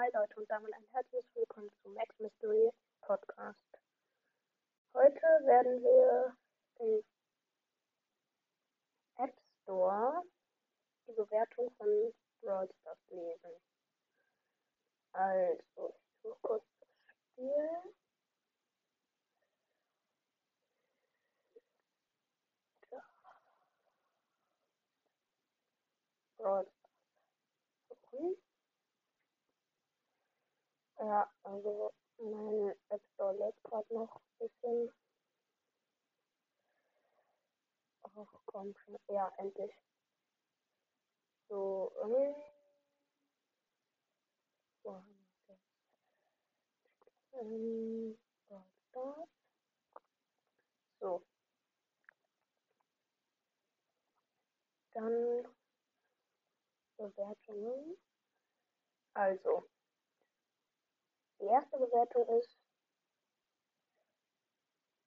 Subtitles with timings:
[0.00, 3.58] Hi Leute und damit ein herzliches Willkommen zum Max Mystery Podcast.
[4.94, 6.36] Heute werden wir
[6.78, 7.02] im
[9.16, 9.34] App
[9.64, 10.22] Store
[11.08, 13.60] die Bewertung von Brawl Stars lesen.
[15.10, 16.88] Also, ich suche kurz das
[17.32, 17.68] Spiel.
[26.36, 26.68] Brawl Stars
[28.12, 28.36] suchen.
[30.98, 34.90] Ja, also mein App Store lädt gerade noch ein bisschen.
[38.02, 38.98] Ach komm schon.
[39.08, 39.72] Ja, endlich.
[41.48, 42.34] So, ähm.
[47.40, 48.18] Ähm,
[51.00, 51.22] So.
[54.92, 55.46] Dann
[56.98, 57.96] Bewertungen.
[59.14, 59.68] Also,
[61.40, 62.58] die erste Bewertung ist,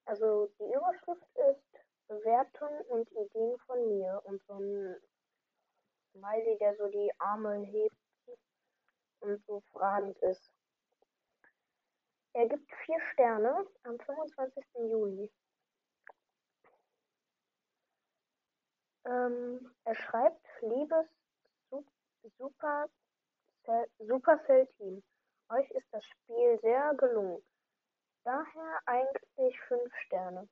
[0.05, 4.95] also die Überschrift ist Bewertung und Ideen von mir und so ein
[6.11, 7.95] Smiley, der so die Arme hebt
[9.21, 10.51] und so fragend ist.
[12.33, 14.65] Er gibt vier Sterne am 25.
[14.89, 15.31] Juli.
[19.05, 21.07] Ähm, er schreibt, liebes
[22.37, 22.89] Super
[23.99, 25.03] Supercell Team.
[25.51, 27.43] Euch ist das Spiel sehr gelungen.
[28.23, 30.47] Daher eigentlich 5 Sterne.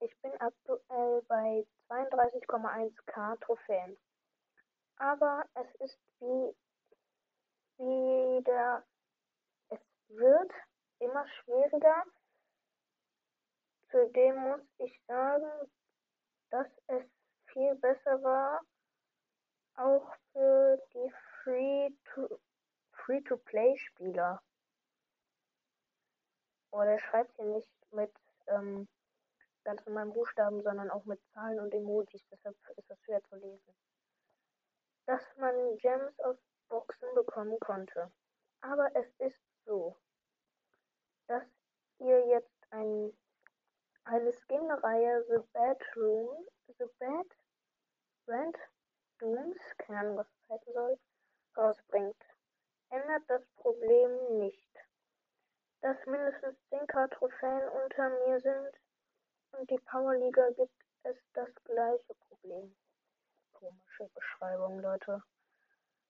[0.00, 3.96] Ich bin aktuell bei 32,1k Trophäen.
[4.96, 6.54] Aber es ist wie
[7.78, 8.84] wieder,
[9.70, 10.52] es wird
[10.98, 12.04] immer schwieriger.
[13.90, 15.70] Zudem muss ich sagen,
[16.50, 17.04] dass es
[17.46, 18.60] viel besser war,
[19.76, 22.38] auch für die Free-to
[23.04, 24.42] Free-to-Play-Spieler.
[26.70, 28.12] Oder er schreibt hier nicht mit
[28.46, 28.88] ähm,
[29.64, 32.26] ganz normalen Buchstaben, sondern auch mit Zahlen und Emojis.
[32.30, 33.74] Deshalb ist das schwer zu lesen.
[35.06, 36.36] Dass man Gems aus
[36.68, 38.10] Boxen bekommen konnte.
[38.62, 39.96] Aber es ist so,
[41.26, 41.44] dass
[41.98, 43.12] ihr jetzt ein,
[44.04, 46.46] eine Skin-Reihe The Bedroom,
[46.78, 47.26] The Bad
[48.26, 48.56] Rand
[49.18, 50.98] Dooms, keine Ahnung, was das heißen soll,
[51.56, 52.33] rausbringt
[52.94, 54.70] ändert das Problem nicht,
[55.80, 58.72] dass mindestens 10k Trophäen unter mir sind
[59.52, 60.72] und die Powerliga gibt
[61.02, 62.74] es das gleiche Problem.
[63.52, 65.22] Komische Beschreibung, Leute.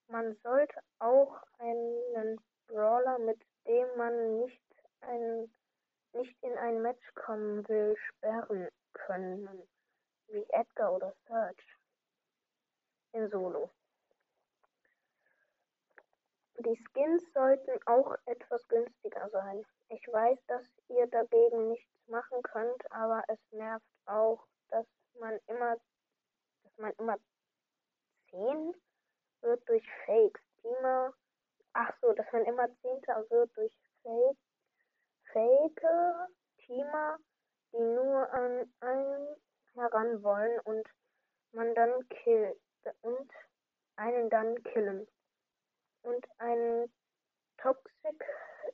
[0.08, 4.62] Man sollte auch einen Brawler, mit dem man nicht,
[5.00, 5.50] ein,
[6.12, 9.66] nicht in ein Match kommen will, sperren können,
[10.28, 11.78] wie Edgar oder Search
[13.12, 13.70] in Solo.
[16.64, 19.66] Die Skins sollten auch etwas günstiger sein.
[19.90, 24.86] Ich weiß, dass ihr dagegen nichts machen könnt, aber es nervt auch, dass
[25.20, 25.76] man immer,
[26.62, 27.18] dass man immer
[28.30, 28.74] 10
[29.42, 30.40] wird durch Fakes.
[30.62, 31.12] Teamer,
[31.74, 34.38] ach so, dass man immer Zehnter wird durch Fake,
[35.32, 35.82] Fake
[36.64, 37.18] Teamer,
[37.72, 39.36] die nur an einen
[39.74, 40.88] heran wollen und
[41.52, 42.58] man dann killt
[43.02, 43.30] und
[43.96, 45.06] einen dann killen
[46.04, 46.92] und einen
[47.58, 48.24] Toxic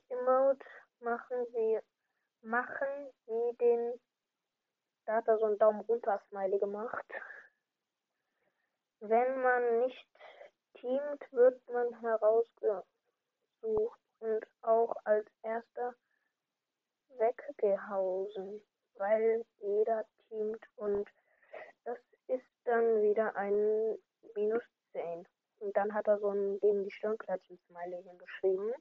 [0.09, 0.65] Emote
[0.99, 1.79] machen sie
[2.41, 3.99] machen wie den
[5.05, 7.05] da hat er so einen Daumen runter Smiley gemacht.
[8.99, 10.07] Wenn man nicht
[10.75, 12.85] teamt, wird man herausgesucht
[14.19, 15.95] und auch als erster
[17.17, 18.61] weggehausen,
[18.95, 21.09] weil jeder teamt und
[21.83, 21.97] das
[22.27, 23.97] ist dann wieder ein
[24.35, 25.27] Minus 10.
[25.61, 28.73] Und dann hat er so ein gegen die Stirnklatschen Smiley hingeschrieben.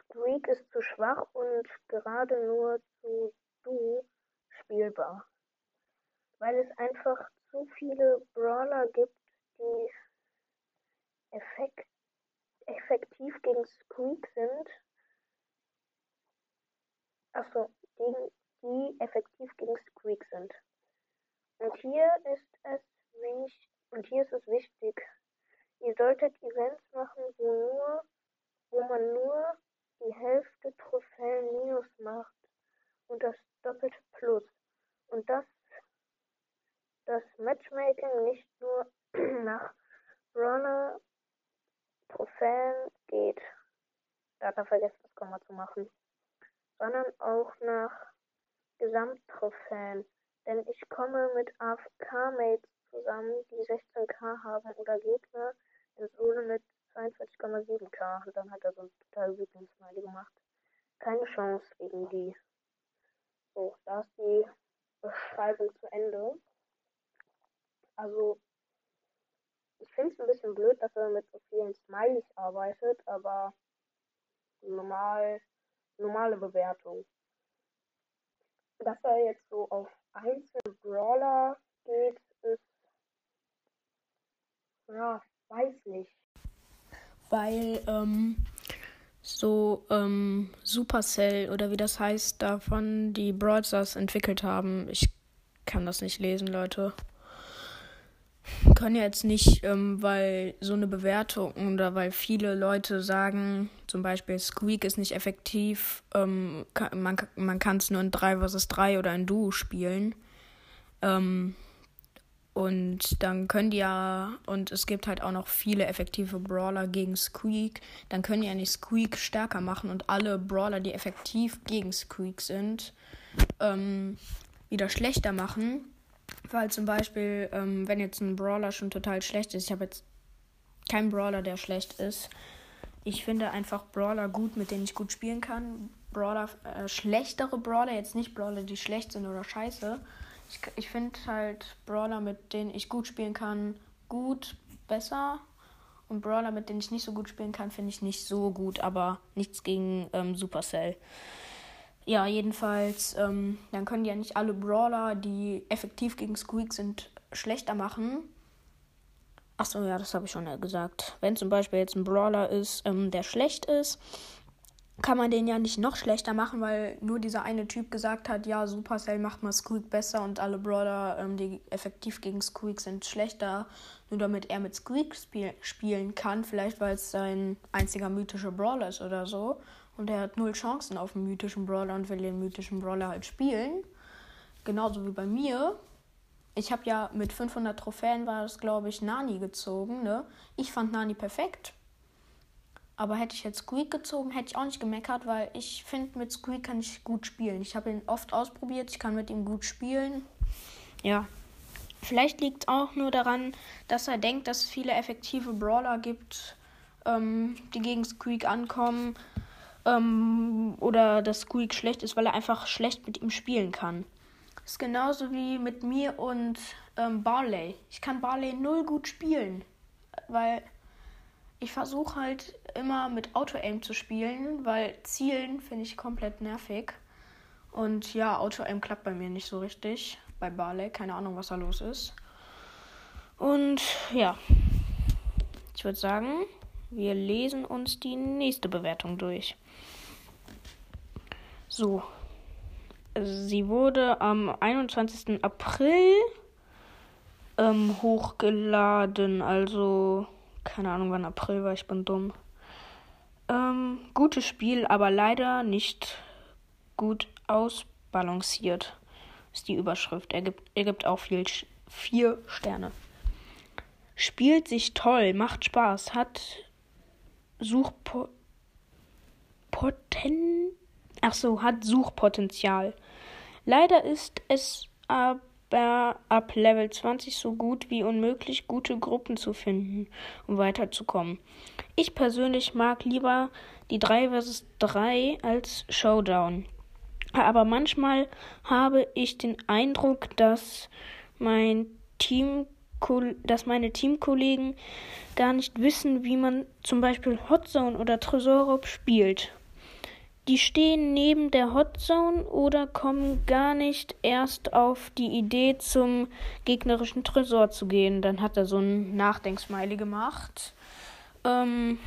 [0.00, 3.32] Squeak ist zu schwach und gerade nur zu
[3.62, 4.04] du
[4.48, 5.26] spielbar.
[6.38, 9.14] Weil es einfach zu viele Brawler gibt,
[9.58, 9.90] die
[11.30, 11.86] effekt
[12.66, 14.68] effektiv gegen Squeak sind.
[17.32, 18.30] Achso, gegen,
[18.62, 20.52] die effektiv gegen Squeak sind.
[21.58, 22.80] Und hier ist es
[23.12, 25.02] wichtig, und hier ist es wichtig,
[25.80, 28.04] ihr solltet Events machen, wo nur,
[28.70, 29.56] wo man nur
[30.00, 32.34] die Hälfte Trophäen minus macht
[33.08, 34.44] und das doppelte Plus.
[35.08, 35.44] Und das,
[37.06, 38.90] das Matchmaking nicht nur
[39.44, 39.72] nach
[40.34, 41.00] Runner
[42.08, 43.40] Trophäen geht,
[44.38, 45.90] da hat er vergessen, das Komma zu machen,
[46.78, 47.92] sondern auch nach
[48.78, 50.04] Gesamttrophäen.
[50.46, 55.54] Denn ich komme mit AFK-Mates zusammen, die 16k haben oder Gegner
[55.96, 56.62] in Solo mit
[56.94, 58.26] 42,7k.
[58.26, 60.32] Und dann hat er so ein total wütenden Smiley gemacht.
[60.98, 62.36] Keine Chance gegen die.
[63.54, 64.44] So, da ist die
[65.00, 66.34] Beschreibung zu Ende.
[67.96, 68.40] Also,
[69.82, 73.52] ich finde es ein bisschen blöd, dass er mit so vielen Smileys arbeitet, aber
[74.62, 75.40] normal,
[75.98, 77.04] normale Bewertung.
[78.78, 82.62] Dass er jetzt so auf einzelne Brawler geht, ist,
[84.88, 86.16] ja, weiß nicht.
[87.28, 88.36] Weil, ähm,
[89.22, 93.62] so, ähm, Supercell oder wie das heißt, davon die Brawl
[93.94, 94.88] entwickelt haben.
[94.90, 95.08] Ich
[95.64, 96.92] kann das nicht lesen, Leute
[98.74, 104.02] können ja jetzt nicht, ähm, weil so eine Bewertung oder weil viele Leute sagen, zum
[104.02, 108.98] Beispiel Squeak ist nicht effektiv, ähm, man, man kann es nur in 3 vs 3
[108.98, 110.14] oder in Duo spielen.
[111.00, 111.54] Ähm,
[112.54, 117.16] und dann können die ja, und es gibt halt auch noch viele effektive Brawler gegen
[117.16, 121.92] Squeak, dann können die ja nicht Squeak stärker machen und alle Brawler, die effektiv gegen
[121.92, 122.92] Squeak sind,
[123.60, 124.18] ähm,
[124.68, 125.86] wieder schlechter machen.
[126.50, 130.04] Weil zum Beispiel, ähm, wenn jetzt ein Brawler schon total schlecht ist, ich habe jetzt
[130.90, 132.28] keinen Brawler, der schlecht ist.
[133.04, 135.90] Ich finde einfach Brawler gut, mit denen ich gut spielen kann.
[136.12, 139.98] Brawler, äh, schlechtere Brawler, jetzt nicht Brawler, die schlecht sind oder scheiße.
[140.52, 143.74] Ich, ich finde halt Brawler, mit denen ich gut spielen kann,
[144.08, 144.54] gut,
[144.86, 145.40] besser.
[146.08, 148.80] Und Brawler, mit denen ich nicht so gut spielen kann, finde ich nicht so gut,
[148.80, 150.96] aber nichts gegen ähm, Supercell.
[152.04, 157.74] Ja, jedenfalls, ähm, dann können ja nicht alle Brawler, die effektiv gegen Squeak sind, schlechter
[157.74, 158.18] machen.
[159.56, 161.16] Achso, ja, das habe ich schon gesagt.
[161.20, 163.98] Wenn zum Beispiel jetzt ein Brawler ist, ähm, der schlecht ist,
[165.02, 168.46] kann man den ja nicht noch schlechter machen, weil nur dieser eine Typ gesagt hat,
[168.46, 173.04] ja, Supercell macht mal Squeak besser und alle Brawler, ähm, die effektiv gegen Squeak sind,
[173.04, 173.66] schlechter.
[174.10, 178.88] Nur damit er mit Squeak spiel spielen kann, vielleicht weil es sein einziger mythischer Brawler
[178.88, 179.60] ist oder so
[179.96, 183.26] und er hat null Chancen auf einen mythischen Brawler und will den mythischen Brawler halt
[183.26, 183.84] spielen.
[184.64, 185.78] Genauso wie bei mir.
[186.54, 190.02] Ich habe ja mit 500 Trophäen war das, glaube ich, Nani gezogen.
[190.02, 190.24] Ne?
[190.56, 191.72] Ich fand Nani perfekt.
[193.02, 196.30] Aber hätte ich jetzt Squeak gezogen, hätte ich auch nicht gemeckert, weil ich finde, mit
[196.30, 197.60] Squeak kann ich gut spielen.
[197.60, 200.24] Ich habe ihn oft ausprobiert, ich kann mit ihm gut spielen.
[201.02, 201.26] Ja.
[202.00, 203.56] Vielleicht liegt es auch nur daran,
[203.88, 206.54] dass er denkt, dass es viele effektive Brawler gibt,
[207.04, 209.16] ähm, die gegen Squeak ankommen
[209.84, 214.04] ähm, oder dass Squeak schlecht ist, weil er einfach schlecht mit ihm spielen kann.
[214.62, 216.56] Das ist genauso wie mit mir und
[216.96, 217.74] ähm, Barley.
[217.90, 219.64] Ich kann Barley null gut spielen,
[220.28, 220.62] weil
[221.62, 226.92] ich versuche halt immer mit Auto-Aim zu spielen, weil Zielen finde ich komplett nervig.
[227.70, 230.18] Und ja, Auto-Aim klappt bei mir nicht so richtig.
[230.40, 232.14] Bei Barley, keine Ahnung, was da los ist.
[233.38, 233.80] Und
[234.12, 234.36] ja,
[235.76, 236.44] ich würde sagen,
[236.90, 239.56] wir lesen uns die nächste Bewertung durch.
[241.68, 242.02] So.
[243.14, 245.44] Sie wurde am 21.
[245.44, 246.14] April
[247.58, 249.42] ähm, hochgeladen.
[249.42, 250.26] Also,
[250.64, 252.32] keine Ahnung, wann April war, ich bin dumm.
[253.48, 256.18] Ähm, gutes Spiel, aber leider nicht
[256.96, 258.96] gut ausbalanciert.
[259.52, 260.32] Ist die Überschrift.
[260.32, 261.44] Er gibt, er gibt auch viel,
[261.88, 262.92] vier Sterne.
[264.16, 266.40] Spielt sich toll, macht Spaß, hat
[267.58, 268.30] Suchpoten.
[271.20, 272.94] Ach so, hat Suchpotenzial.
[273.64, 275.40] Leider ist es aber
[275.72, 280.08] ab Level 20 so gut wie unmöglich, gute Gruppen zu finden,
[280.46, 281.38] um weiterzukommen.
[281.96, 283.50] Ich persönlich mag lieber
[283.90, 286.66] die 3 vs 3 als Showdown.
[287.32, 288.28] Aber manchmal
[288.64, 290.88] habe ich den Eindruck, dass
[291.38, 291.86] mein
[292.18, 292.66] Team
[293.42, 294.76] dass meine Teamkollegen
[295.34, 299.52] gar nicht wissen, wie man zum Beispiel Hotzone oder Tresorraub spielt.
[300.48, 306.26] Die stehen neben der Hotzone oder kommen gar nicht erst auf die Idee, zum
[306.64, 308.22] gegnerischen Tresor zu gehen.
[308.22, 310.74] Dann hat er so ein Nachdenksmiley gemacht.
[311.44, 311.98] Ähm,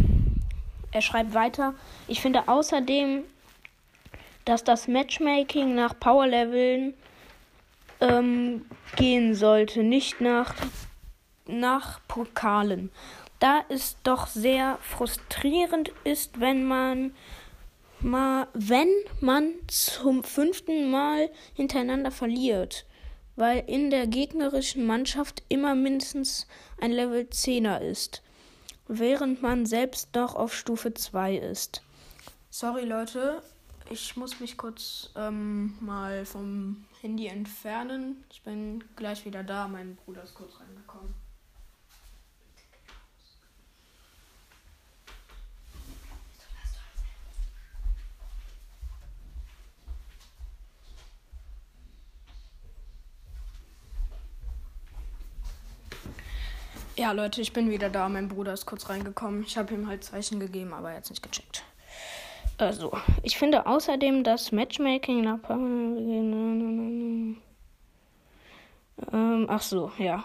[0.92, 1.76] er schreibt weiter.
[2.08, 3.24] Ich finde außerdem,
[4.44, 6.94] dass das Matchmaking nach Powerleveln
[8.02, 8.66] ähm,
[8.98, 10.54] gehen sollte, nicht nach
[11.48, 12.92] nach Pokalen.
[13.40, 17.14] Da es doch sehr frustrierend ist, wenn man
[18.02, 18.90] mal, wenn
[19.22, 22.86] man zum fünften Mal hintereinander verliert,
[23.36, 26.48] weil in der gegnerischen Mannschaft immer mindestens
[26.80, 28.22] ein Level 10er ist,
[28.88, 31.82] während man selbst noch auf Stufe 2 ist.
[32.50, 33.42] Sorry Leute,
[33.90, 38.24] ich muss mich kurz ähm, mal vom Handy entfernen.
[38.32, 39.68] Ich bin gleich wieder da.
[39.68, 40.65] Mein Bruder ist kurz reingekommen.
[56.98, 58.08] Ja, Leute, ich bin wieder da.
[58.08, 59.44] Mein Bruder ist kurz reingekommen.
[59.44, 61.64] Ich habe ihm halt Zeichen gegeben, aber er hat es nicht gecheckt.
[62.58, 65.40] Also, ich finde außerdem, dass Matchmaking nach.
[69.12, 70.24] Ähm, ach so, ja.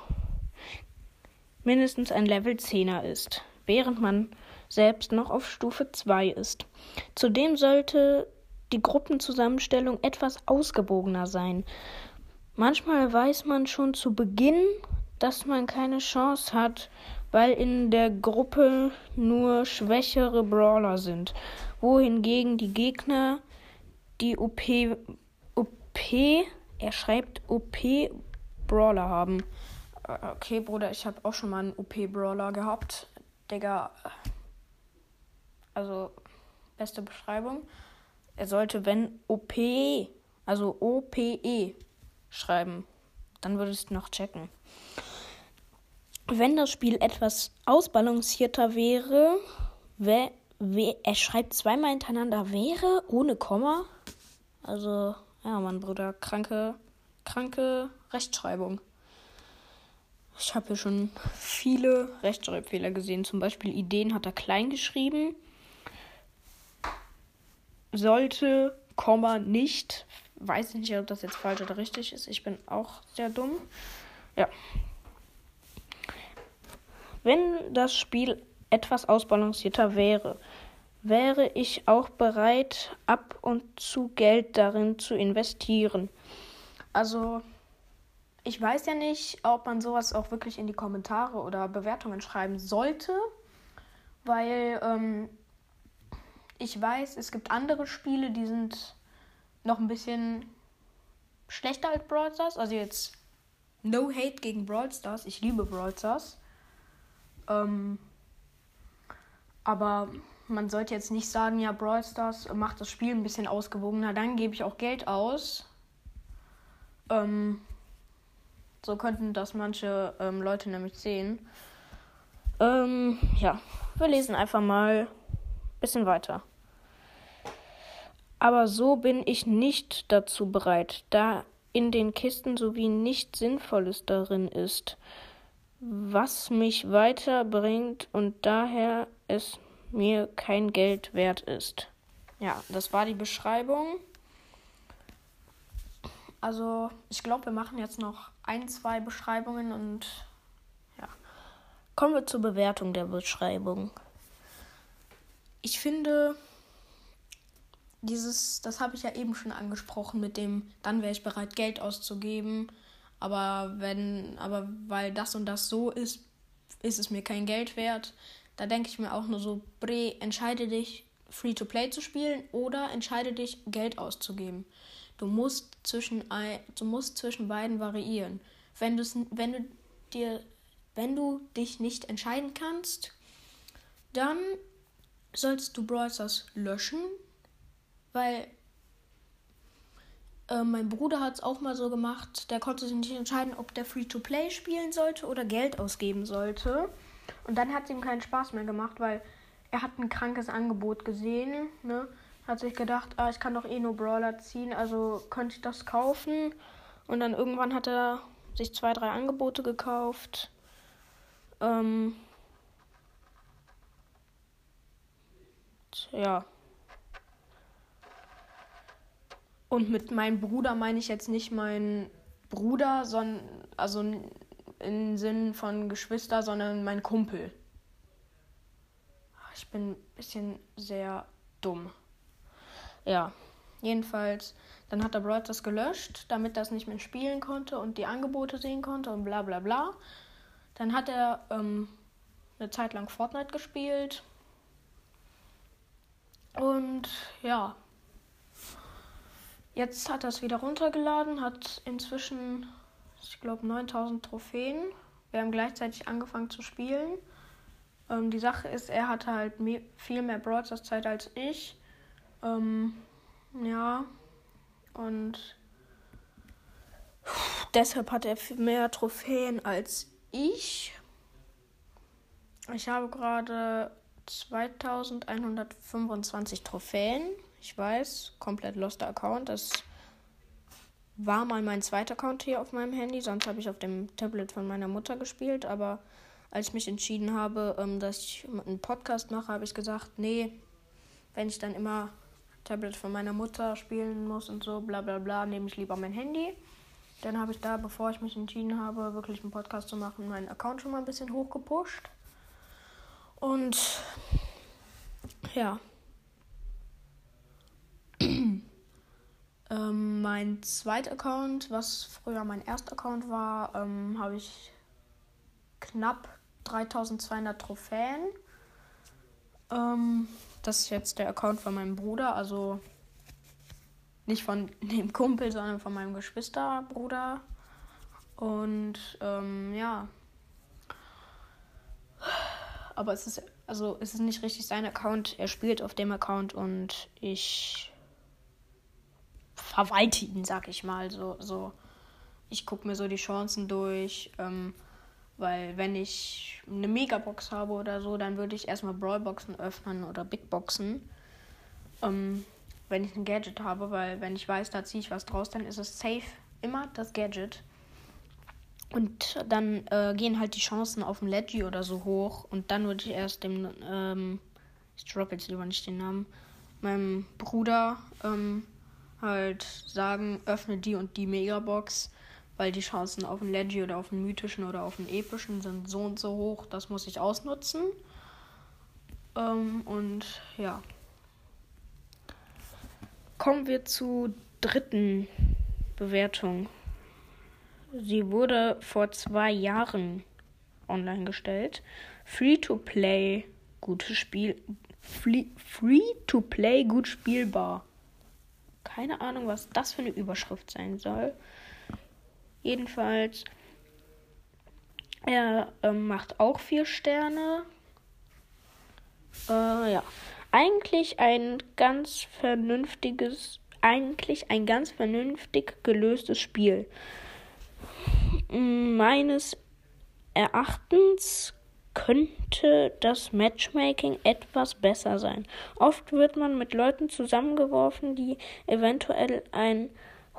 [1.65, 4.31] Mindestens ein Level 10er ist, während man
[4.69, 6.67] selbst noch auf Stufe 2 ist.
[7.17, 8.29] Zudem sollte
[8.73, 11.65] die Gruppenzusammenstellung etwas ausgewogener sein.
[12.55, 14.63] Manchmal weiß man schon zu Beginn,
[15.21, 16.91] dass man keine Chance hat,
[17.31, 21.33] weil in der Gruppe nur schwächere Brawler sind,
[21.81, 23.39] wohingegen die Gegner
[24.21, 24.61] die OP,
[25.55, 26.13] OP,
[26.79, 27.77] er schreibt OP
[28.67, 29.43] Brawler haben.
[30.07, 33.09] Äh, okay, Bruder, ich habe auch schon mal einen OP Brawler gehabt.
[33.51, 33.91] Digga,
[35.75, 36.11] also
[36.77, 37.63] beste Beschreibung.
[38.37, 39.55] Er sollte, wenn OP,
[40.47, 41.75] also OPE
[42.31, 42.87] schreiben,
[43.41, 44.49] dann würdest du noch checken.
[46.33, 49.41] Wenn das Spiel etwas ausbalancierter wäre,
[49.99, 53.85] wär, wär, er schreibt zweimal hintereinander wäre ohne Komma.
[54.63, 56.77] Also, ja, mein Bruder, kranke,
[57.25, 58.81] kranke Rechtschreibung.
[60.39, 63.25] Ich habe hier schon viele Rechtschreibfehler gesehen.
[63.25, 65.35] Zum Beispiel Ideen hat er klein geschrieben.
[67.93, 70.07] Sollte, Komma, nicht.
[70.37, 72.29] Weiß nicht, ob das jetzt falsch oder richtig ist.
[72.29, 73.51] Ich bin auch sehr dumm.
[74.37, 74.49] Ja,
[77.23, 80.39] wenn das Spiel etwas ausbalancierter wäre,
[81.03, 86.09] wäre ich auch bereit, ab und zu Geld darin zu investieren.
[86.93, 87.43] Also,
[88.45, 92.59] ich weiß ja nicht, ob man sowas auch wirklich in die Kommentare oder Bewertungen schreiben
[92.59, 93.13] sollte,
[94.25, 95.29] weil ähm,
[96.59, 98.95] ich weiß, es gibt andere Spiele, die sind
[99.65, 100.45] noch ein bisschen
[101.49, 102.59] schlechter als Brawl Stars.
[102.59, 103.13] Also jetzt
[103.83, 105.27] no hate gegen Brawl Stars.
[105.27, 106.39] Ich liebe Brawl Stars.
[107.51, 107.99] Ähm,
[109.65, 110.09] aber
[110.49, 114.37] man sollte jetzt nicht sagen, ja, Brawl Stars macht das Spiel ein bisschen ausgewogener, dann
[114.37, 115.69] gebe ich auch Geld aus.
[117.11, 117.61] Ähm,
[118.85, 121.47] so könnten das manche ähm, Leute nämlich sehen.
[122.61, 123.61] Ähm, ja,
[123.97, 126.43] wir lesen einfach mal ein bisschen weiter.
[128.39, 134.49] Aber so bin ich nicht dazu bereit, da in den Kisten sowie nichts Sinnvolles darin
[134.49, 134.97] ist
[135.81, 139.59] was mich weiterbringt und daher es
[139.91, 141.89] mir kein Geld wert ist.
[142.39, 143.99] Ja, das war die Beschreibung.
[146.41, 150.07] Also, ich glaube, wir machen jetzt noch ein, zwei Beschreibungen und
[150.99, 151.09] ja.
[151.97, 153.91] Kommen wir zur Bewertung der Beschreibung.
[155.61, 156.35] Ich finde,
[158.01, 161.81] dieses, das habe ich ja eben schon angesprochen mit dem, dann wäre ich bereit, Geld
[161.81, 162.73] auszugeben.
[163.21, 166.21] Aber wenn, aber weil das und das so ist,
[166.83, 168.15] ist es mir kein Geld wert.
[168.57, 173.33] Da denke ich mir auch nur so, Bre, entscheide dich, Free-to-Play zu spielen oder entscheide
[173.33, 174.65] dich, Geld auszugeben.
[175.19, 176.25] Du musst zwischen,
[176.77, 178.41] du musst zwischen beiden variieren.
[178.79, 178.99] Wenn,
[179.31, 179.65] wenn du
[180.13, 180.43] dir,
[180.95, 183.13] wenn du dich nicht entscheiden kannst,
[184.13, 184.39] dann
[185.35, 186.11] sollst du Brawl
[186.55, 187.01] löschen,
[188.13, 188.47] weil
[190.51, 192.51] äh, mein Bruder hat es auch mal so gemacht.
[192.51, 196.89] Der konnte sich nicht entscheiden, ob der Free-to-Play spielen sollte oder Geld ausgeben sollte.
[197.45, 199.23] Und dann hat es ihm keinen Spaß mehr gemacht, weil
[199.71, 201.69] er hat ein krankes Angebot gesehen.
[201.83, 202.09] Ne?
[202.47, 205.87] Hat sich gedacht, ah, ich kann doch eh nur Brawler ziehen, also könnte ich das
[205.87, 206.53] kaufen.
[207.07, 208.21] Und dann irgendwann hat er
[208.57, 210.51] sich zwei, drei Angebote gekauft.
[211.61, 212.17] Ähm,
[216.13, 216.45] ja.
[219.71, 222.11] Und mit meinem Bruder meine ich jetzt nicht meinen
[222.51, 223.41] Bruder, sondern
[223.77, 224.05] also
[224.81, 227.53] im Sinn von Geschwister, sondern mein Kumpel.
[229.55, 231.25] Ich bin ein bisschen sehr
[231.61, 231.93] dumm.
[233.05, 233.31] Ja,
[233.81, 234.57] jedenfalls,
[234.89, 238.59] dann hat der Brawl das gelöscht, damit es nicht mehr spielen konnte und die Angebote
[238.59, 239.93] sehen konnte und bla bla bla.
[240.75, 241.89] Dann hat er ähm,
[242.59, 244.25] eine Zeit lang Fortnite gespielt.
[246.55, 247.09] Und
[247.43, 247.77] ja,
[249.81, 252.67] Jetzt hat er es wieder runtergeladen, hat inzwischen,
[253.23, 254.77] ich glaube, 9000 Trophäen.
[255.31, 257.17] Wir haben gleichzeitig angefangen zu spielen.
[258.11, 261.81] Ähm, die Sache ist, er hatte halt mehr, viel mehr Broadcast Zeit als ich.
[262.43, 262.93] Ähm,
[263.65, 264.05] ja,
[264.93, 265.57] und
[267.73, 270.93] deshalb hat er mehr Trophäen als ich.
[272.75, 273.97] Ich habe gerade
[274.27, 277.23] 2125 Trophäen.
[277.61, 279.49] Ich weiß, komplett loster Account.
[279.49, 279.71] Das
[281.17, 283.21] war mal mein zweiter Account hier auf meinem Handy.
[283.21, 285.67] Sonst habe ich auf dem Tablet von meiner Mutter gespielt.
[285.67, 285.99] Aber
[286.51, 290.53] als ich mich entschieden habe, ähm, dass ich einen Podcast mache, habe ich gesagt, nee,
[291.35, 292.09] wenn ich dann immer
[292.65, 296.13] Tablet von meiner Mutter spielen muss und so, bla bla bla, nehme ich lieber mein
[296.13, 296.55] Handy.
[297.23, 300.49] Dann habe ich da, bevor ich mich entschieden habe, wirklich einen Podcast zu machen, meinen
[300.49, 302.09] Account schon mal ein bisschen hochgepusht.
[303.37, 304.03] Und
[305.55, 305.79] ja.
[309.71, 314.73] Ähm, mein zweiter Account, was früher mein erster Account war, ähm, habe ich
[315.79, 316.29] knapp
[316.65, 318.27] 3200 Trophäen.
[319.71, 320.29] Ähm,
[320.63, 322.81] das ist jetzt der Account von meinem Bruder, also
[324.27, 327.41] nicht von dem Kumpel, sondern von meinem Geschwisterbruder.
[328.37, 330.09] Und ähm, ja.
[332.97, 335.39] Aber es ist, also es ist nicht richtig sein Account.
[335.39, 337.90] Er spielt auf dem Account und ich
[339.71, 341.11] verwalte ihn, sag ich mal.
[341.11, 341.73] So, so.
[342.49, 344.33] Ich gucke mir so die Chancen durch.
[344.39, 344.75] Ähm,
[345.39, 350.25] weil wenn ich eine Megabox habe oder so, dann würde ich erstmal Brawlboxen öffnen oder
[350.25, 351.09] Big Boxen.
[352.03, 352.45] Ähm,
[352.89, 355.65] wenn ich ein Gadget habe, weil wenn ich weiß, da ziehe ich was draus, dann
[355.65, 356.27] ist es safe
[356.61, 357.63] immer das Gadget.
[358.93, 362.45] Und dann äh, gehen halt die Chancen auf dem Leggy oder so hoch.
[362.51, 364.41] Und dann würde ich erst dem, ähm,
[364.97, 366.27] ich droppe jetzt lieber nicht den Namen,
[366.81, 368.65] meinem Bruder ähm,
[369.21, 372.11] halt sagen, öffne die und die Megabox
[372.61, 375.89] weil die Chancen auf einen Leggy oder auf einen mythischen oder auf einen epischen sind
[375.89, 376.67] so und so hoch.
[376.67, 377.81] Das muss ich ausnutzen.
[379.35, 380.83] Ähm, und ja.
[383.39, 385.27] Kommen wir zur dritten
[385.97, 386.69] Bewertung.
[387.99, 390.23] Sie wurde vor zwei Jahren
[390.87, 391.83] online gestellt.
[392.27, 393.47] Free to play,
[393.81, 394.61] gutes Spiel.
[395.01, 397.87] Free, free to play, gut spielbar.
[398.95, 401.33] Keine Ahnung, was das für eine Überschrift sein soll.
[402.63, 403.45] Jedenfalls,
[405.27, 407.63] er äh, macht auch vier Sterne.
[409.49, 410.03] Äh, ja,
[410.51, 416.87] eigentlich ein ganz vernünftiges, eigentlich ein ganz vernünftig gelöstes Spiel.
[418.49, 419.57] Meines
[420.35, 421.55] Erachtens
[421.95, 425.47] könnte das Matchmaking etwas besser sein.
[425.77, 429.91] Oft wird man mit Leuten zusammengeworfen, die eventuell ein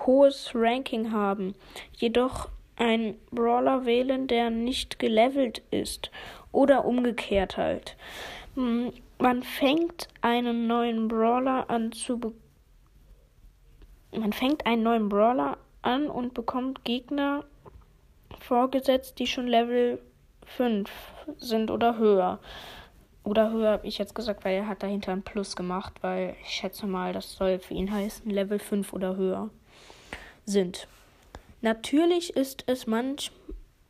[0.05, 1.55] hohes Ranking haben,
[1.93, 6.09] jedoch einen Brawler wählen, der nicht gelevelt ist
[6.51, 7.95] oder umgekehrt halt.
[8.55, 12.33] Hm, man fängt einen neuen Brawler an zu be
[14.13, 17.45] man fängt einen neuen Brawler an und bekommt Gegner
[18.41, 20.01] vorgesetzt, die schon Level
[20.57, 20.89] 5
[21.37, 22.39] sind oder höher.
[23.23, 26.49] Oder höher habe ich jetzt gesagt, weil er hat dahinter ein Plus gemacht, weil ich
[26.49, 29.49] schätze mal, das soll für ihn heißen Level 5 oder höher
[30.45, 30.87] sind.
[31.61, 33.31] Natürlich ist es manch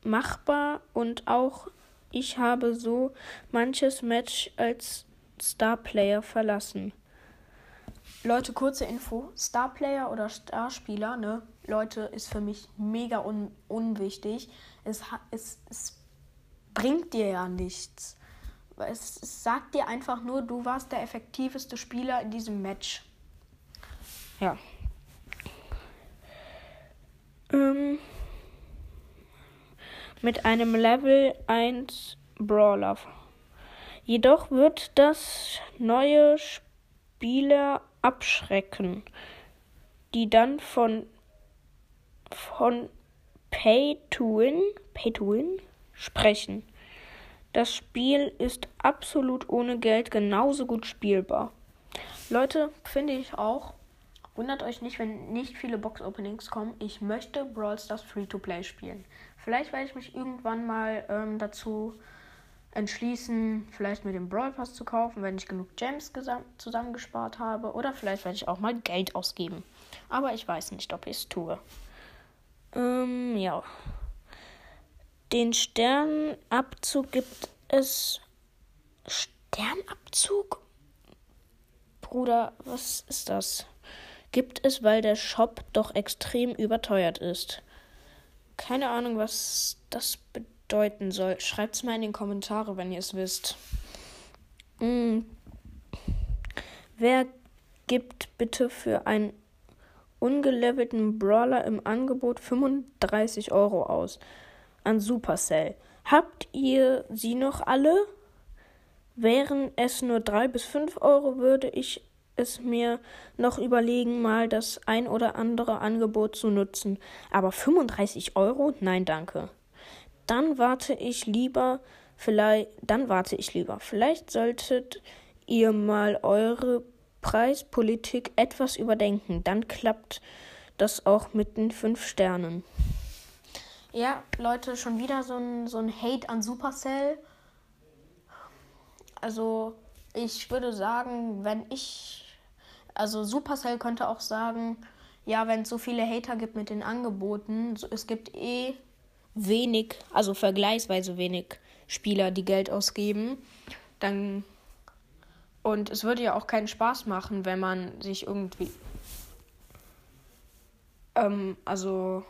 [0.04, 1.68] machbar und auch
[2.12, 3.12] ich habe so
[3.52, 5.06] manches Match als
[5.42, 6.92] Starplayer verlassen.
[8.24, 9.32] Leute, kurze Info.
[9.38, 11.42] Starplayer oder Starspieler, ne?
[11.66, 14.50] Leute, ist für mich mega un unwichtig.
[14.84, 16.01] Es, es, es
[16.74, 18.18] bringt dir ja nichts.
[18.78, 23.04] Es, sagt dir einfach nur, du warst der effektiveste Spieler in diesem Match.
[24.40, 24.58] Ja.
[27.54, 28.00] Ähm,
[30.22, 32.98] mit einem Level 1 Brawler.
[34.04, 39.04] Jedoch wird das neue Spieler abschrecken,
[40.16, 41.06] die dann von,
[42.32, 42.90] von
[43.52, 44.62] Pay to Win,
[44.94, 45.62] Pay to Win
[46.02, 46.64] sprechen.
[47.54, 51.52] Das Spiel ist absolut ohne Geld genauso gut spielbar.
[52.30, 53.74] Leute, finde ich auch.
[54.36, 56.74] Wundert euch nicht, wenn nicht viele Box-Openings kommen.
[56.80, 59.04] Ich möchte Brawl Stars Free-to-Play spielen.
[59.38, 61.94] Vielleicht werde ich mich irgendwann mal ähm, dazu
[62.74, 66.14] entschließen, vielleicht mir den Brawl Pass zu kaufen, wenn ich genug Gems
[66.58, 67.74] zusammengespart habe.
[67.74, 69.64] Oder vielleicht werde ich auch mal Geld ausgeben.
[70.10, 71.60] Aber ich weiß nicht, ob ich es tue.
[72.74, 73.62] Ähm, ja.
[75.32, 78.22] Den Sternabzug gibt es.
[79.08, 80.62] Sternabzug?
[82.02, 83.66] Bruder, was ist das?
[84.32, 87.62] gibt es, weil der Shop doch extrem überteuert ist.
[88.58, 91.40] Keine Ahnung, was das bedeuten soll.
[91.40, 93.58] Schreibt es mal in den Kommentare, wenn ihr es wisst.
[94.80, 95.26] Hm.
[96.98, 97.26] Wer
[97.88, 99.34] gibt bitte für einen
[100.20, 104.20] ungelevelten Brawler im Angebot 35 Euro aus
[104.84, 105.76] an Supercell?
[106.06, 107.96] Habt ihr sie noch alle?
[109.16, 112.02] Wären es nur 3 bis 5 Euro, würde ich
[112.36, 113.00] es mir
[113.38, 116.98] noch überlegen, mal das ein oder andere Angebot zu nutzen.
[117.30, 118.74] Aber 35 Euro?
[118.80, 119.50] Nein, danke.
[120.28, 121.82] Dann warte ich lieber
[122.22, 123.80] Vielleicht, dann warte ich lieber.
[123.80, 125.02] Vielleicht solltet
[125.48, 126.84] ihr mal eure
[127.24, 129.44] Preispolitik etwas überdenken.
[129.44, 130.22] Dann klappt
[130.78, 132.64] das auch mit den fünf Sternen.
[133.94, 137.18] Ja, Leute, schon wieder so ein, so ein Hate an Supercell.
[139.20, 139.76] Also,
[140.14, 142.26] ich würde sagen, wenn ich.
[142.94, 144.78] Also, Supercell könnte auch sagen,
[145.26, 148.76] ja, wenn es so viele Hater gibt mit den Angeboten, so, es gibt eh
[149.36, 153.38] wenig, also vergleichsweise wenig Spieler, die Geld ausgeben,
[154.00, 154.46] dann.
[155.64, 158.72] Und es würde ja auch keinen Spaß machen, wenn man sich irgendwie.
[161.16, 162.24] Ähm, also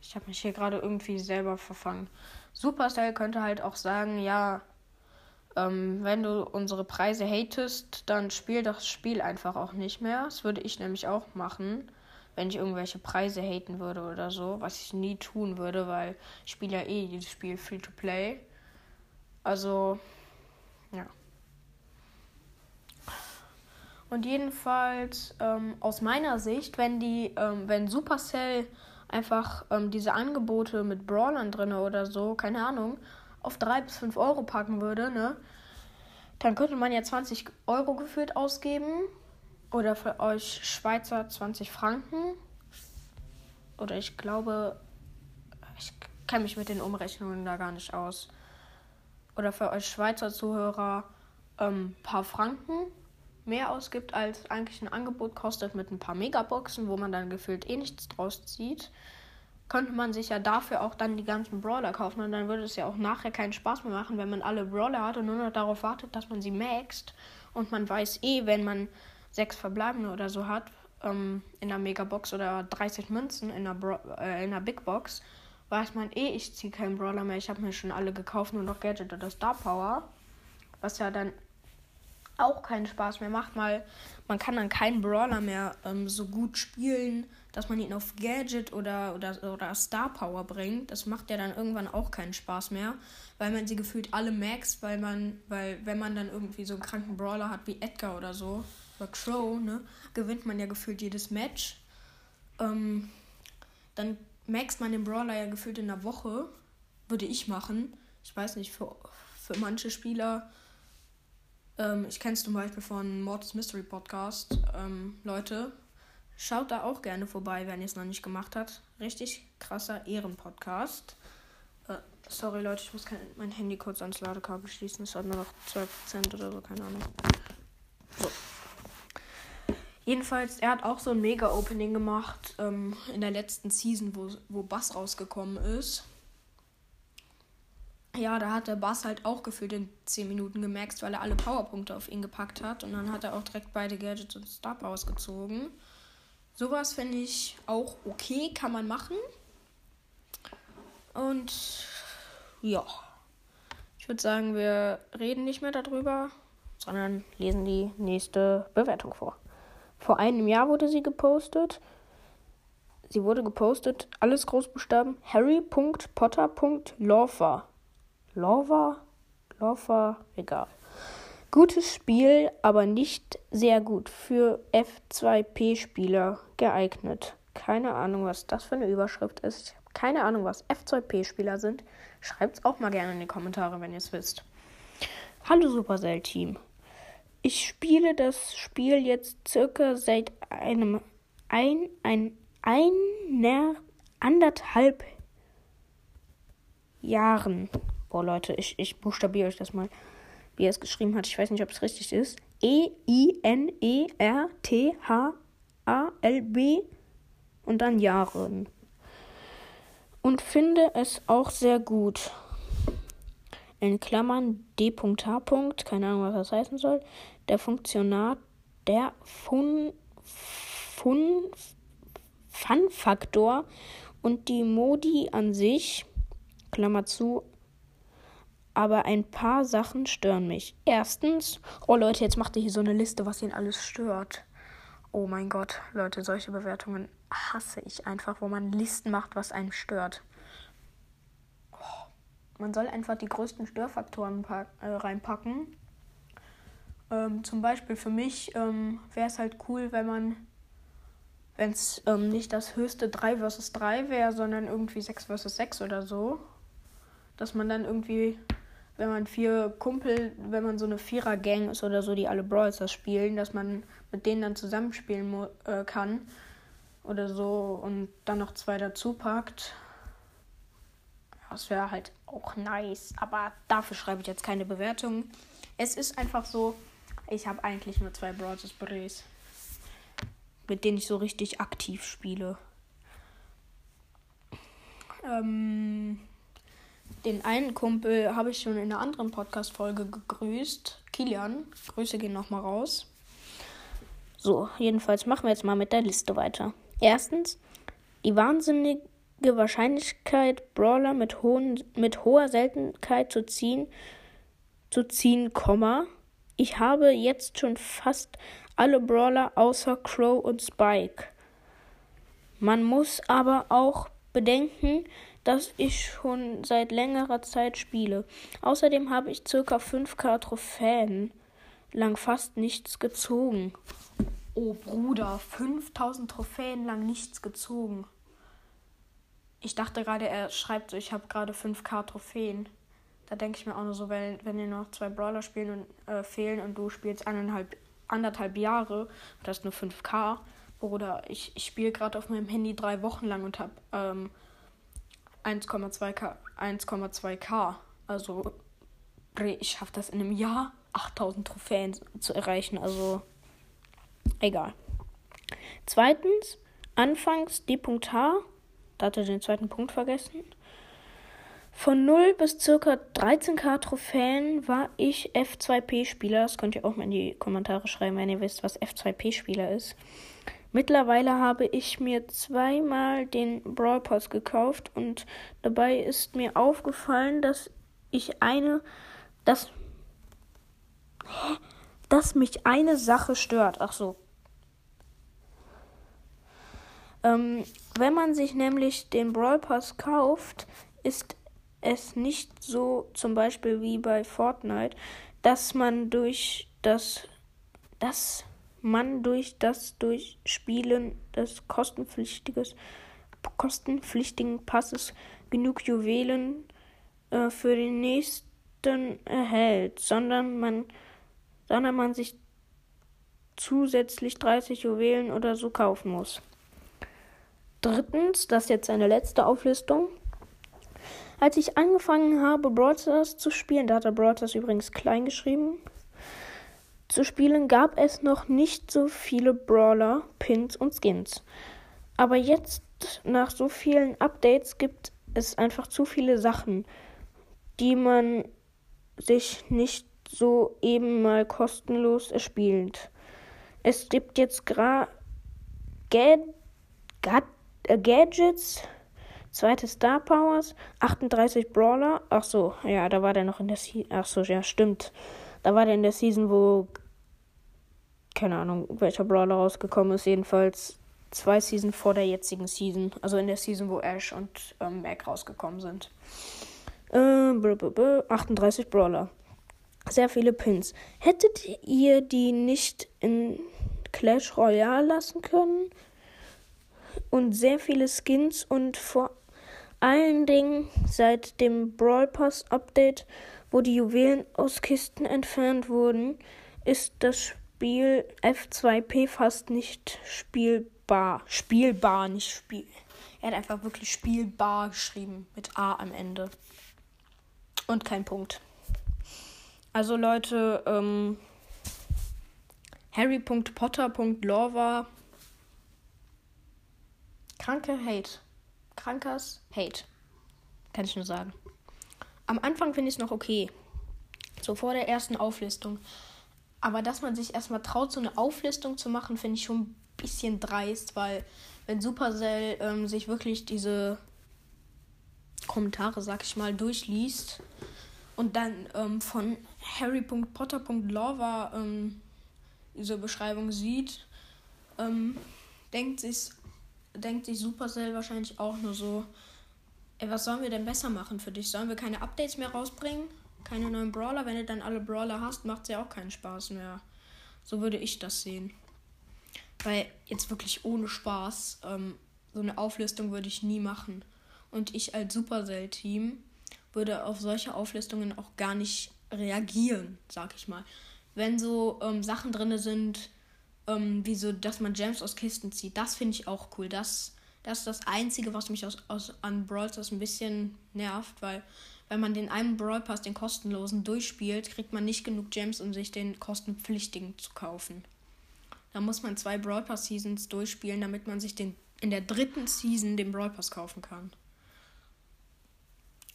[0.00, 2.08] ich habe mich hier gerade irgendwie selber verfangen.
[2.52, 4.62] Supercell könnte halt auch sagen, ja,
[5.56, 10.24] ähm, wenn du unsere Preise hatest, dann spiel das Spiel einfach auch nicht mehr.
[10.24, 11.90] Das würde ich nämlich auch machen,
[12.36, 16.52] wenn ich irgendwelche Preise haten würde oder so, was ich nie tun würde, weil ich
[16.52, 18.40] spiele ja eh jedes Spiel free to play.
[19.42, 19.98] Also,
[20.92, 21.06] ja.
[24.10, 28.66] Und jedenfalls ähm, aus meiner Sicht, wenn die, ähm, wenn Supercell
[29.08, 32.98] einfach ähm, diese Angebote mit Brawlern drin oder so, keine Ahnung,
[33.42, 35.36] auf 3 bis 5 Euro packen würde, ne?
[36.38, 38.86] Dann könnte man ja 20 Euro gefühlt ausgeben.
[39.70, 42.34] Oder für euch Schweizer 20 Franken.
[43.76, 44.80] Oder ich glaube,
[45.78, 45.92] ich
[46.26, 48.28] kenne mich mit den Umrechnungen da gar nicht aus.
[49.36, 51.04] Oder für euch Schweizer Zuhörer
[51.58, 52.92] ein ähm, paar Franken
[53.48, 57.68] mehr ausgibt, als eigentlich ein Angebot kostet mit ein paar Megaboxen, wo man dann gefühlt
[57.68, 58.90] eh nichts draus zieht,
[59.68, 62.76] könnte man sich ja dafür auch dann die ganzen Brawler kaufen und dann würde es
[62.76, 65.52] ja auch nachher keinen Spaß mehr machen, wenn man alle Brawler hat und nur noch
[65.52, 67.14] darauf wartet, dass man sie maxt
[67.52, 68.88] und man weiß eh, wenn man
[69.30, 70.64] sechs verbleibende oder so hat
[71.02, 75.22] ähm, in der Megabox oder 30 Münzen in der, Bra äh, in der Big Box,
[75.68, 78.62] weiß man eh, ich ziehe keinen Brawler mehr, ich habe mir schon alle gekauft, nur
[78.62, 80.08] noch Gadget oder Star Power,
[80.80, 81.32] was ja dann
[82.38, 83.84] auch keinen Spaß mehr macht, weil
[84.28, 88.72] man kann dann keinen Brawler mehr ähm, so gut spielen, dass man ihn auf Gadget
[88.72, 90.90] oder, oder, oder Star Power bringt.
[90.90, 92.94] Das macht ja dann irgendwann auch keinen Spaß mehr,
[93.38, 96.82] weil man sie gefühlt alle maxt, weil man, weil wenn man dann irgendwie so einen
[96.82, 98.64] kranken Brawler hat wie Edgar oder so,
[98.98, 99.80] oder Crow, ne,
[100.14, 101.76] gewinnt man ja gefühlt jedes Match.
[102.58, 103.10] Ähm,
[103.94, 106.48] dann maxt man den Brawler ja gefühlt in einer Woche.
[107.08, 107.94] Würde ich machen.
[108.22, 108.94] Ich weiß nicht, für,
[109.40, 110.50] für manche Spieler
[111.78, 114.58] ähm, ich kenne es zum Beispiel von Mortis Mystery Podcast.
[114.76, 115.72] Ähm, Leute,
[116.36, 118.82] schaut da auch gerne vorbei, wenn ihr es noch nicht gemacht habt.
[119.00, 121.16] Richtig krasser Ehrenpodcast.
[121.88, 121.96] Äh,
[122.28, 125.04] sorry Leute, ich muss kein, mein Handy kurz ans Ladekabel schließen.
[125.04, 127.02] Es hat nur noch 12% oder so, keine Ahnung.
[128.18, 128.30] So.
[130.04, 134.62] Jedenfalls, er hat auch so ein Mega-Opening gemacht ähm, in der letzten Season, wo, wo
[134.62, 136.07] Bass rausgekommen ist
[138.18, 141.34] ja, da hat der Bass halt auch gefühlt in 10 Minuten gemaxt, weil er alle
[141.34, 142.84] Powerpunkte auf ihn gepackt hat.
[142.84, 145.70] Und dann hat er auch direkt beide Gadgets und Star Powers gezogen.
[146.54, 149.16] Sowas finde ich auch okay, kann man machen.
[151.14, 151.86] Und
[152.62, 152.84] ja,
[153.98, 156.30] ich würde sagen, wir reden nicht mehr darüber,
[156.78, 159.36] sondern lesen die nächste Bewertung vor.
[159.98, 161.80] Vor einem Jahr wurde sie gepostet.
[163.10, 167.66] Sie wurde gepostet, alles Großbuchstaben, harry.potter.lawfer.
[168.34, 168.96] Lova,
[169.58, 170.66] Lova, egal.
[171.50, 177.36] Gutes Spiel, aber nicht sehr gut für F2P-Spieler geeignet.
[177.54, 179.74] Keine Ahnung, was das für eine Überschrift ist.
[179.94, 181.82] Keine Ahnung, was F2P-Spieler sind.
[182.20, 184.44] Schreibt's auch mal gerne in die Kommentare, wenn ihr es wisst.
[185.48, 186.58] Hallo Supercell-Team.
[187.40, 191.00] Ich spiele das Spiel jetzt circa seit einem
[191.48, 193.74] ein, ein, einer
[194.20, 195.02] anderthalb
[197.00, 197.70] Jahren.
[198.08, 199.88] Boah, Leute, ich, ich buchstabiere euch das mal,
[200.56, 201.26] wie er es geschrieben hat.
[201.26, 202.38] Ich weiß nicht, ob es richtig ist.
[202.62, 203.38] E-I-N-E-R-T-H-A-L-B
[207.64, 208.68] und dann Jahren.
[210.22, 212.32] Und finde es auch sehr gut.
[213.80, 215.40] In Klammern D.H.
[215.84, 217.00] Keine Ahnung, was das heißen soll.
[217.48, 218.38] Der Funktionat,
[218.86, 219.92] der Fun,
[220.24, 221.44] Fun,
[222.48, 223.64] Fun-Faktor
[224.22, 226.04] und die Modi an sich,
[226.72, 227.44] Klammer zu,
[228.78, 230.76] aber ein paar Sachen stören mich.
[230.84, 234.44] Erstens, oh Leute, jetzt macht ihr hier so eine Liste, was ihn alles stört.
[235.10, 239.72] Oh mein Gott, Leute, solche Bewertungen hasse ich einfach, wo man Listen macht, was einen
[239.72, 240.22] stört.
[241.72, 242.06] Oh,
[242.60, 245.76] man soll einfach die größten Störfaktoren äh, reinpacken.
[247.10, 250.36] Ähm, zum Beispiel für mich ähm, wäre es halt cool, wenn man,
[251.56, 255.82] wenn es ähm, nicht das höchste 3 vs 3 wäre, sondern irgendwie 6 vs 6
[255.82, 256.38] oder so,
[257.36, 258.38] dass man dann irgendwie
[258.98, 262.92] wenn man vier Kumpel, wenn man so eine Vierer-Gang ist oder so, die alle Brawlers
[262.92, 266.20] spielen, dass man mit denen dann zusammenspielen äh, kann
[267.04, 269.72] oder so und dann noch zwei dazu packt.
[271.48, 275.30] Das wäre halt auch nice, aber dafür schreibe ich jetzt keine Bewertung.
[275.78, 276.74] Es ist einfach so,
[277.30, 279.22] ich habe eigentlich nur zwei Brawlers Berets,
[280.66, 282.58] mit denen ich so richtig aktiv spiele.
[285.24, 286.20] Ähm,
[287.24, 291.00] den einen Kumpel habe ich schon in einer anderen Podcast-Folge gegrüßt.
[291.12, 293.06] Kilian, Grüße gehen nochmal raus.
[294.36, 296.72] So, jedenfalls machen wir jetzt mal mit der Liste weiter.
[297.00, 297.58] Erstens,
[298.24, 299.00] die wahnsinnige
[299.42, 303.88] Wahrscheinlichkeit, Brawler mit, hohen, mit hoher Seltenheit zu ziehen,
[304.90, 306.04] zu ziehen, Komma.
[306.56, 308.38] Ich habe jetzt schon fast
[308.76, 311.24] alle Brawler außer Crow und Spike.
[312.60, 315.04] Man muss aber auch bedenken,
[315.48, 318.24] dass ich schon seit längerer Zeit spiele.
[318.60, 321.30] Außerdem habe ich circa 5k Trophäen
[321.90, 323.72] lang fast nichts gezogen.
[324.52, 328.04] Oh Bruder, 5000 Trophäen lang nichts gezogen.
[329.62, 332.68] Ich dachte gerade, er schreibt so, ich habe gerade 5k Trophäen.
[333.30, 336.12] Da denke ich mir auch nur so, wenn, wenn dir noch zwei Brawler spielen und
[336.12, 337.74] äh, fehlen und du spielst eineinhalb,
[338.06, 339.06] anderthalb Jahre
[339.38, 340.40] und hast nur 5k.
[340.78, 344.30] Bruder, ich, ich spiele gerade auf meinem Handy drei Wochen lang und habe ähm,
[345.48, 346.36] 1,2k.
[346.58, 347.76] 1,2k.
[348.06, 348.52] Also,
[349.40, 352.76] ich schaffe das in einem Jahr, 8000 Trophäen zu erreichen.
[352.76, 353.22] Also,
[354.40, 354.74] egal.
[355.86, 356.58] Zweitens,
[356.96, 358.34] anfangs die Punkt H.
[358.98, 360.44] Da hat er den zweiten Punkt vergessen.
[361.70, 362.98] Von 0 bis ca.
[363.14, 366.42] 13k Trophäen war ich F2P-Spieler.
[366.42, 369.94] Das könnt ihr auch mal in die Kommentare schreiben, wenn ihr wisst, was F2P-Spieler ist.
[370.72, 375.26] Mittlerweile habe ich mir zweimal den Brawl Pass gekauft und
[375.62, 377.70] dabei ist mir aufgefallen, dass
[378.10, 378.82] ich eine,
[379.44, 379.70] dass,
[382.08, 383.80] dass mich eine Sache stört.
[383.80, 384.16] Ach so.
[387.22, 387.64] Ähm,
[387.98, 390.66] wenn man sich nämlich den Brawl Pass kauft,
[391.02, 391.34] ist
[391.80, 394.96] es nicht so, zum Beispiel wie bei Fortnite,
[395.42, 397.26] dass man durch das,
[397.98, 398.44] das
[398.82, 405.14] man durch das Durchspielen des kostenpflichtigen Passes
[405.50, 406.64] genug Juwelen
[407.30, 408.48] äh, für den nächsten
[409.24, 410.84] erhält, sondern man,
[411.68, 412.36] sondern man sich
[413.56, 416.40] zusätzlich 30 Juwelen oder so kaufen muss.
[417.80, 420.08] Drittens, das ist jetzt eine letzte Auflistung.
[421.40, 425.78] Als ich angefangen habe, Brawl zu spielen, da hat er Brawl übrigens klein geschrieben,
[427.08, 431.42] zu spielen gab es noch nicht so viele Brawler, Pins und Skins.
[432.16, 432.82] Aber jetzt,
[433.24, 436.84] nach so vielen Updates, gibt es einfach zu viele Sachen,
[437.80, 438.44] die man
[439.18, 443.10] sich nicht so eben mal kostenlos erspielt.
[443.82, 445.10] Es gibt jetzt gerade
[446.10, 446.40] Gad
[447.22, 447.44] Gad
[447.84, 448.82] äh, Gadgets,
[449.50, 452.22] zweite Star Powers, 38 Brawler.
[452.28, 454.06] Ach so, ja, da war der noch in der Season.
[454.10, 455.12] Ach so, ja, stimmt.
[455.62, 456.88] Da war der in der Season, wo
[458.38, 460.24] keine Ahnung, welcher Brawler rausgekommen ist.
[460.24, 460.98] Jedenfalls
[461.32, 463.10] zwei Season vor der jetzigen Season.
[463.20, 466.10] Also in der Season, wo Ash und ähm, Mac rausgekommen sind.
[467.10, 469.28] Äh, 38 Brawler.
[470.08, 470.94] Sehr viele Pins.
[471.18, 473.58] Hättet ihr die nicht in
[474.12, 475.90] Clash Royale lassen können?
[477.30, 479.30] Und sehr viele Skins und vor
[480.00, 483.26] allen Dingen seit dem Brawl Pass Update,
[483.70, 486.38] wo die Juwelen aus Kisten entfernt wurden,
[486.84, 491.42] ist das Spiel F2P fast nicht spielbar.
[491.46, 492.86] Spielbar, nicht spiel.
[493.40, 496.50] Er hat einfach wirklich spielbar geschrieben mit A am Ende.
[497.86, 498.60] Und kein Punkt.
[499.92, 501.38] Also Leute, ähm,
[503.12, 505.06] Harry.potter.lore
[507.58, 508.38] kranke Hate.
[508.96, 510.04] Krankers Hate.
[510.92, 511.52] Kann ich nur sagen.
[512.48, 513.70] Am Anfang finde ich es noch okay.
[514.62, 515.98] So vor der ersten Auflistung.
[516.80, 519.96] Aber dass man sich erstmal traut, so eine Auflistung zu machen, finde ich schon ein
[520.16, 521.44] bisschen dreist, weil
[521.86, 524.18] wenn Supercell ähm, sich wirklich diese
[525.66, 527.60] Kommentare, sag ich mal, durchliest
[528.36, 529.56] und dann ähm, von
[529.98, 532.20] harry.potter.lava ähm,
[532.94, 534.26] diese Beschreibung sieht,
[534.98, 535.36] ähm,
[535.92, 536.24] denkt
[537.14, 539.24] denkt sich Supercell wahrscheinlich auch nur so,
[540.18, 541.70] ey, was sollen wir denn besser machen für dich?
[541.70, 543.28] Sollen wir keine Updates mehr rausbringen?
[543.68, 544.46] keine neuen Brawler.
[544.46, 547.00] Wenn du dann alle Brawler hast, macht es ja auch keinen Spaß mehr.
[547.64, 548.72] So würde ich das sehen.
[549.84, 552.16] Weil jetzt wirklich ohne Spaß, ähm,
[552.54, 554.24] so eine Auflistung würde ich nie machen.
[554.70, 556.38] Und ich als Supercell-Team
[556.92, 560.84] würde auf solche Auflistungen auch gar nicht reagieren, sag ich mal.
[561.34, 563.30] Wenn so ähm, Sachen drin sind,
[563.86, 566.88] ähm, wie so, dass man Gems aus Kisten zieht, das finde ich auch cool.
[566.88, 571.40] Das, das ist das Einzige, was mich aus, aus, an Brawl Stars ein bisschen nervt,
[571.40, 571.62] weil
[572.08, 575.92] wenn man den einen Brawl Pass, den kostenlosen, durchspielt, kriegt man nicht genug Gems, um
[575.92, 578.04] sich den kostenpflichtigen zu kaufen.
[578.92, 582.66] Da muss man zwei Brawl Pass Seasons durchspielen, damit man sich den in der dritten
[582.66, 584.32] Season den Brawl Pass kaufen kann.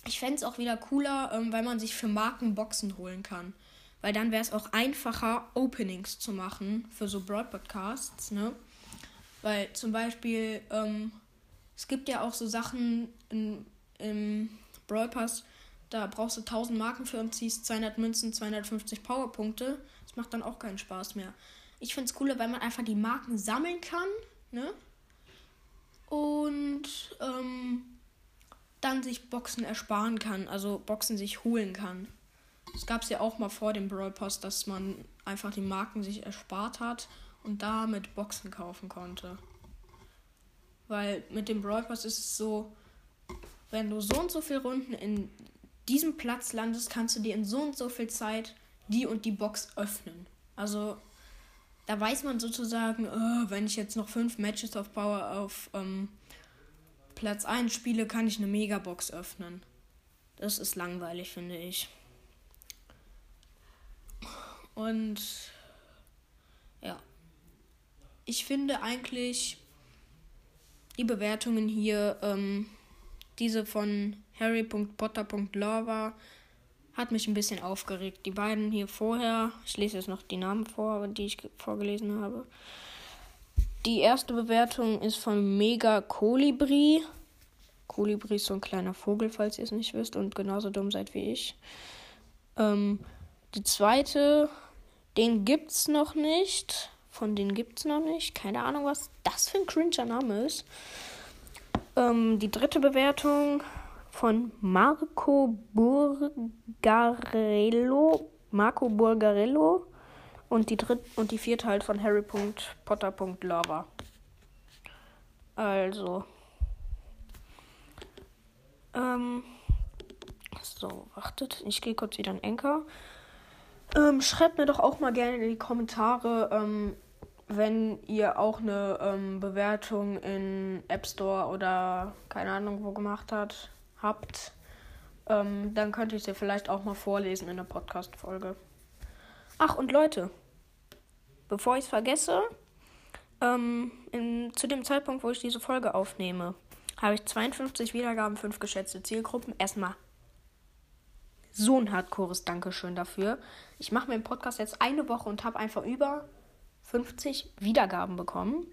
[0.05, 3.53] Ich fände es auch wieder cooler, ähm, weil man sich für Marken Boxen holen kann.
[4.01, 8.53] Weil dann wäre es auch einfacher, Openings zu machen für so Brawl Podcasts, ne?
[9.43, 11.11] Weil zum Beispiel, ähm,
[11.75, 13.65] es gibt ja auch so Sachen in,
[13.99, 14.49] im
[14.87, 15.43] Brawl Pass,
[15.89, 19.79] da brauchst du 1000 Marken für und ziehst 200 Münzen, 250 Powerpunkte.
[20.07, 21.33] Das macht dann auch keinen Spaß mehr.
[21.79, 24.07] Ich finde es cooler, weil man einfach die Marken sammeln kann,
[24.51, 24.73] ne?
[26.07, 26.87] Und
[27.19, 27.81] ähm,
[28.81, 32.07] dann sich Boxen ersparen kann, also Boxen sich holen kann.
[32.75, 36.01] Es gab es ja auch mal vor dem Brawl Pass, dass man einfach die Marken
[36.01, 37.09] sich erspart hat
[37.43, 39.37] und damit Boxen kaufen konnte.
[40.87, 42.71] Weil mit dem Brawl Pass ist es so,
[43.71, 45.29] wenn du so und so viele Runden in
[45.87, 48.55] diesem Platz landest, kannst du dir in so und so viel Zeit
[48.87, 50.27] die und die Box öffnen.
[50.55, 50.97] Also
[51.85, 56.09] da weiß man sozusagen, oh, wenn ich jetzt noch fünf Matches auf Power auf ähm,
[57.15, 59.63] Platz 1 spiele, kann ich eine Megabox öffnen.
[60.37, 61.89] Das ist langweilig, finde ich.
[64.75, 65.21] Und
[66.81, 66.99] ja,
[68.25, 69.57] ich finde eigentlich
[70.97, 72.67] die Bewertungen hier, ähm,
[73.39, 76.13] diese von Harry.potter.lava
[76.93, 78.25] hat mich ein bisschen aufgeregt.
[78.25, 82.45] Die beiden hier vorher, ich lese jetzt noch die Namen vor, die ich vorgelesen habe.
[83.85, 87.01] Die erste Bewertung ist von Mega Kolibri.
[87.87, 91.13] Kolibri ist so ein kleiner Vogel, falls ihr es nicht wisst und genauso dumm seid
[91.13, 91.55] wie ich.
[92.57, 92.99] Ähm,
[93.55, 94.49] die zweite,
[95.17, 96.91] den gibt's noch nicht.
[97.13, 98.33] Von denen gibt's noch nicht.
[98.33, 100.65] Keine Ahnung, was das für ein cringer Name ist.
[101.95, 103.61] Ähm, die dritte Bewertung
[104.09, 106.31] von Marco Burgarello.
[108.49, 109.85] Marco Burgarello.
[110.49, 113.85] Und die dritte und die vierte halt von Harry.potter.lava.
[115.55, 116.23] Also.
[118.95, 119.43] Ähm.
[120.63, 121.63] So, wartet.
[121.67, 122.81] Ich gehe kurz wieder in Enker.
[123.95, 126.95] Ähm, schreibt mir doch auch mal gerne in die Kommentare, ähm,
[127.47, 133.69] wenn ihr auch eine ähm, Bewertung in App Store oder keine Ahnung wo gemacht hat
[134.01, 134.51] habt,
[135.27, 138.55] ähm, dann könnte ich sie vielleicht auch mal vorlesen in der Podcast-Folge.
[139.57, 140.29] Ach, und Leute,
[141.47, 142.41] bevor ich es vergesse,
[143.41, 146.55] ähm, in, zu dem Zeitpunkt, wo ich diese Folge aufnehme,
[147.01, 149.55] habe ich 52 Wiedergaben, 5 geschätzte Zielgruppen.
[149.57, 149.95] Erstmal
[151.51, 153.37] so ein hardcores Dankeschön dafür.
[153.77, 156.27] Ich mache mir den Podcast jetzt eine Woche und habe einfach über
[156.93, 158.67] 50 Wiedergaben bekommen.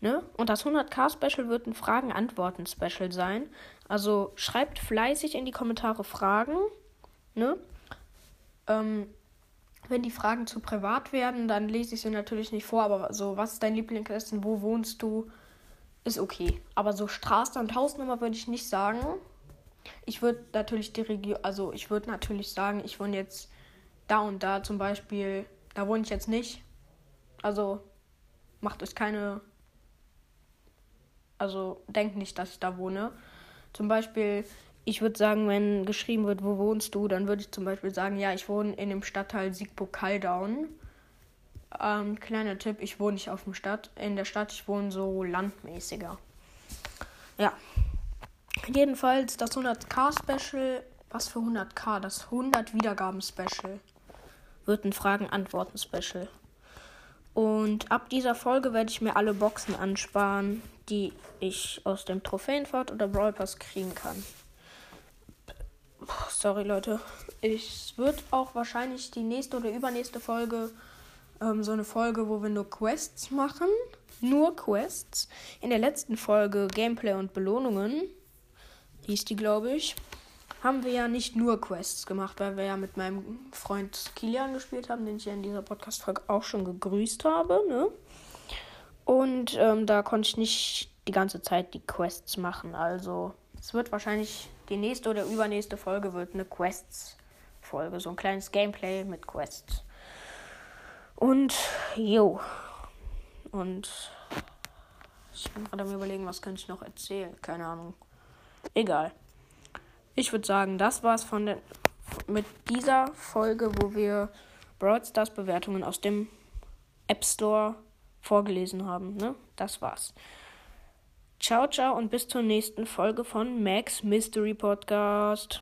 [0.00, 0.22] Ne?
[0.36, 3.48] Und das 100k-Special wird ein Fragen-Antworten-Special sein.
[3.88, 6.56] Also schreibt fleißig in die Kommentare Fragen.
[7.34, 7.56] Ne?
[8.68, 9.08] Ähm,
[9.88, 12.84] wenn die Fragen zu privat werden, dann lese ich sie natürlich nicht vor.
[12.84, 14.44] Aber so, was ist dein Lieblingsessen?
[14.44, 15.30] Wo wohnst du?
[16.04, 16.60] Ist okay.
[16.76, 19.00] Aber so Straße und Hausnummer würde ich nicht sagen.
[20.06, 23.50] Ich würde natürlich die Region, also ich würde natürlich sagen, ich wohne jetzt
[24.06, 25.46] da und da zum Beispiel.
[25.74, 26.63] Da wohne ich jetzt nicht.
[27.44, 27.80] Also
[28.62, 29.42] macht euch keine.
[31.36, 33.12] Also denkt nicht, dass ich da wohne.
[33.74, 34.46] Zum Beispiel,
[34.86, 38.18] ich würde sagen, wenn geschrieben wird, wo wohnst du, dann würde ich zum Beispiel sagen,
[38.18, 40.68] ja, ich wohne in dem Stadtteil Siegburg-Kaldaun.
[41.78, 45.22] Ähm, kleiner Tipp, ich wohne nicht auf dem Stadt, in der Stadt, ich wohne so
[45.22, 46.16] landmäßiger.
[47.36, 47.52] Ja.
[48.72, 52.00] Jedenfalls das 100k-Special, was für 100k?
[52.00, 53.80] Das 100 Wiedergaben-Special
[54.64, 56.28] wird ein Fragen-Antworten-Special.
[57.34, 62.92] Und ab dieser Folge werde ich mir alle Boxen ansparen, die ich aus dem Trophäenfahrt
[62.92, 64.24] oder Brawl Pass kriegen kann.
[66.30, 67.00] Sorry, Leute.
[67.40, 70.70] Es wird auch wahrscheinlich die nächste oder übernächste Folge
[71.40, 73.68] ähm, so eine Folge, wo wir nur Quests machen.
[74.20, 75.28] Nur Quests.
[75.60, 78.02] In der letzten Folge Gameplay und Belohnungen
[79.06, 79.96] hieß die, glaube ich,
[80.62, 84.88] haben wir ja nicht nur Quests gemacht, weil wir ja mit meinem Freund Kilian gespielt
[84.88, 87.88] haben, den ich ja in dieser Podcast-Folge auch schon gegrüßt habe, ne?
[89.04, 92.74] Und ähm, da konnte ich nicht die ganze Zeit die Quests machen.
[92.74, 98.00] Also es wird wahrscheinlich die nächste oder übernächste Folge wird eine Quests-Folge.
[98.00, 99.84] So ein kleines Gameplay mit Quests.
[101.16, 101.54] Und
[101.96, 102.40] jo.
[103.52, 103.90] Und
[105.34, 107.36] ich bin gerade am überlegen, was könnte ich noch erzählen.
[107.42, 107.94] Keine Ahnung.
[108.72, 109.12] Egal.
[110.14, 111.58] Ich würde sagen, das war's von der,
[112.26, 114.30] mit dieser Folge, wo wir
[114.78, 116.28] Brawl Stars Bewertungen aus dem
[117.06, 117.74] App Store
[118.20, 119.16] vorgelesen haben.
[119.16, 119.34] Ne?
[119.56, 120.14] Das war's.
[121.40, 125.52] Ciao, ciao und bis zur nächsten Folge von Max Mystery Podcast.